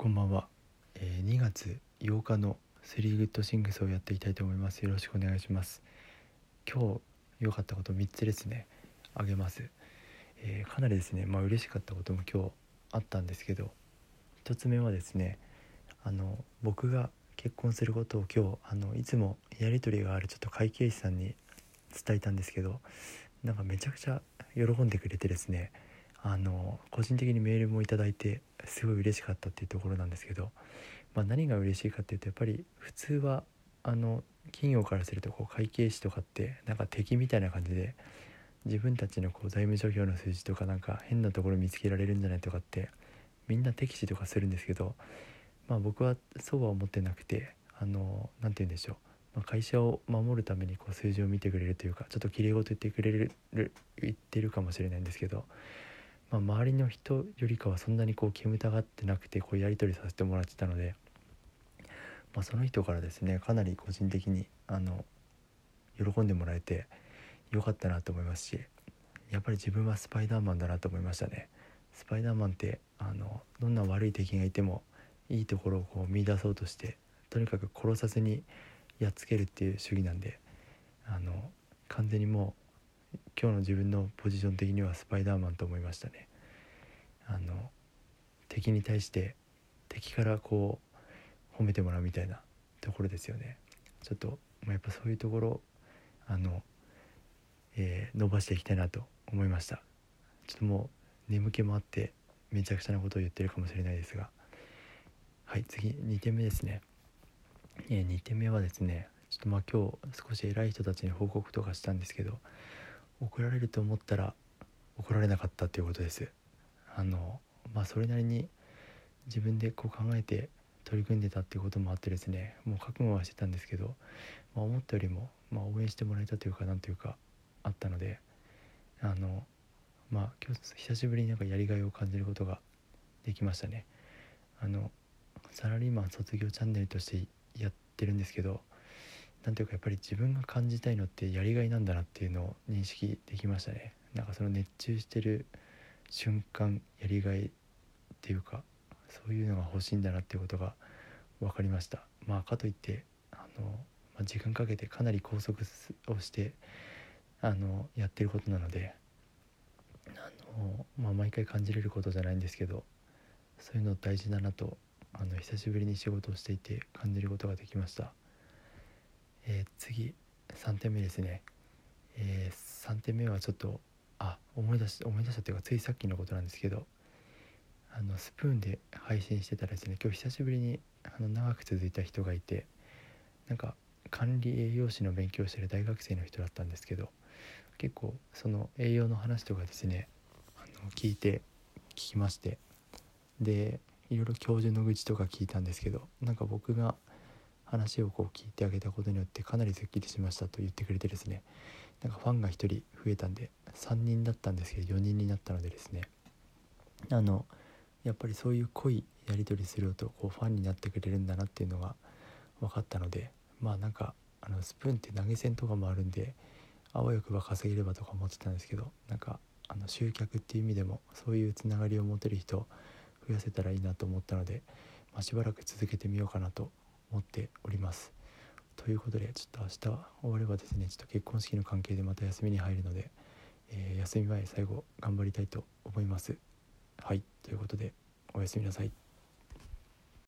[0.00, 0.46] こんばんは、
[0.94, 4.78] えー2月8日のスリーグッドシングスをやっていきたいと思います。
[4.84, 5.82] よろしくお願いします。
[6.72, 7.00] 今日
[7.40, 8.68] 良かったこと3つですね。
[9.16, 9.68] あげます、
[10.40, 11.26] えーかなりですね。
[11.26, 12.50] まあ嬉しかったことも今日
[12.92, 13.72] あったんですけど
[14.44, 15.36] 1つ目はですね
[16.04, 21.34] あの僕が結婚することを今日あのいつもやり取りがあるちょっと会計士さんに
[22.06, 22.78] 伝えたんですけど
[23.42, 24.22] なんかめちゃくちゃ
[24.54, 25.72] 喜んでくれてですね
[26.22, 30.50] あの個人的にメールもいいてすごい嬉しかったっていうところなんですけど、
[31.14, 33.44] まあ、何が嬉しいかっていうとやっぱり普通は
[33.82, 37.94] あの企業からするとこう会計士とかってなんか敵みたいな感じで
[38.64, 42.90] 自分たちのこう財務諸表の数字とかなんか変なところ見つけられるんじゃないとかって
[43.46, 44.94] みんな敵視とかするんですけど、
[45.68, 48.94] まあ、僕はそうは思ってなくてあの何て言うんでしょ
[49.34, 53.70] う、まあ、会社を守るためにこう数字を見てくれるというかちょっときれい事言ってくれる言
[54.10, 55.44] ってるかもしれないんですけど
[56.30, 60.94] まあ、周りの人よりかはそんなにこう煙たがってなくてこうやり取りさせてもらってたので、
[62.34, 65.04] まあ、その人からですねかなり個人的にあの
[65.96, 66.86] 喜んでもらえて
[67.50, 68.60] よかったなと思いますし
[69.30, 71.48] やっぱり自分はスパイダーマンだなと思いましたね。
[71.92, 74.82] スパイダーマンってあのどんな悪い敵がいても
[75.28, 76.96] いいところをこう見出そうとして
[77.28, 78.44] とにかく殺さずに
[79.00, 80.38] やっつけるっていう主義なんで
[81.06, 81.50] あの
[81.88, 82.54] 完全にも
[83.14, 86.27] う今日の自分のポジション的にはスパイダーマンと思いましたね
[87.28, 87.70] あの
[88.48, 89.36] 敵に対して
[89.88, 90.78] 敵からこ
[91.54, 92.40] う褒めてもらうみたいな
[92.80, 93.56] ところですよね。
[94.02, 95.60] ちょっと、ま、やっぱそういうところ
[96.26, 96.62] あの、
[97.76, 99.82] えー伸ばしていきたいなと思いました。
[100.46, 100.90] ちょっとも
[101.28, 102.12] う眠気もあって
[102.50, 104.30] めちゃくちゃなことを言ってるかもしれないですが。
[105.44, 106.82] はい次2点目ですね、
[107.88, 112.38] え2点目はですねちょっとまあ今日少し偉い人たちに報告とかしたんですけど
[113.20, 114.34] 怒られると思ったら
[114.98, 116.30] 怒られなかったっていうことです。
[116.98, 117.38] あの
[117.74, 118.48] まあそれなりに
[119.26, 120.48] 自分でこう考えて
[120.84, 123.94] 取り組んでたっていうこともあってですねもう覚悟はしてたんですけど、
[124.56, 127.16] まあ、思ったよりも、まあ、応援してもらえたというかなんというか
[127.62, 128.18] あったので
[129.00, 129.44] あの
[130.10, 132.58] まあ今日久しぶりになんかやりがいを感じることが
[133.24, 133.84] できましたね。
[134.60, 134.90] あの
[135.52, 138.60] サラリーマン卒業チャンネルとしてやってるんですけど
[139.44, 143.94] なんていうかやっぱり自分が感じたいのってやりがいなんだなっていうのを認識できましたね。
[144.14, 145.46] なんかその熱中してる
[146.10, 147.50] 瞬間やりがいっ
[148.20, 148.62] ていうか
[149.08, 150.74] そういうのが欲しいんだなっていうことが
[151.40, 155.58] 分かりましたまあかといってあの、まあ、時間かけてかなり拘束
[156.08, 156.52] をして
[157.40, 158.92] あのやってることなので
[160.08, 160.10] あ
[160.58, 162.82] の、まあ、毎回感じれることじゃないんですけど
[163.58, 164.76] そういうの大事だなと
[165.12, 168.12] あの久しぶりに仕事をしていて感じることができました。
[169.46, 170.12] えー、次
[170.54, 171.42] 3点目ですね、
[172.16, 173.80] えー、3点目はちょっと
[174.58, 176.84] 思い出し思い出したというかついさっきのことなんですけど
[177.92, 182.66] あのスプーンで配信してたらですね今日久しぶりにあの長く続いた人がいて
[183.48, 183.74] なんか
[184.10, 187.08] 管理栄養士の勉強してる大学生の人だったんですけど
[187.78, 190.08] 結構その栄養の話とかですね
[190.56, 191.42] あの聞いて
[191.90, 192.58] 聞きまして
[193.40, 193.78] で
[194.10, 196.94] いろいろ教授の愚痴とか聞いたんですけどなんか僕が
[197.70, 201.42] 話をこう聞いてあげたことによってかなりすっきりしましたと言ってくれてですね。
[202.02, 206.02] なんかファンが1人増えたんで3人だったんですけど4人になったのでですね。
[207.10, 207.44] あの
[208.04, 211.94] やっぱりそういう濃いやり取りするとこうファンになってくれるんだなっていうのが
[212.60, 213.30] 分かったので
[213.60, 216.34] まあなんかあのスプーンって投げ銭とかもあるんで
[216.92, 222.66] あわよくば稼げればとか思ってたんですけどなんかあの集客っていう意味でもそういうつながりを持てる人
[223.28, 224.62] 増やせたらいいなと思ったので、
[225.12, 226.70] まあ、しばらく続けてみようかなと
[227.10, 228.12] 思っております。
[228.76, 229.78] ということでちょっと明日
[230.22, 233.10] 終わればですねちょっと結婚式の関係でまた休みに入るので、
[233.70, 236.36] えー、休み前最後頑張りたいと思います。
[237.02, 237.92] はいということで
[238.34, 239.07] おやすみなさい。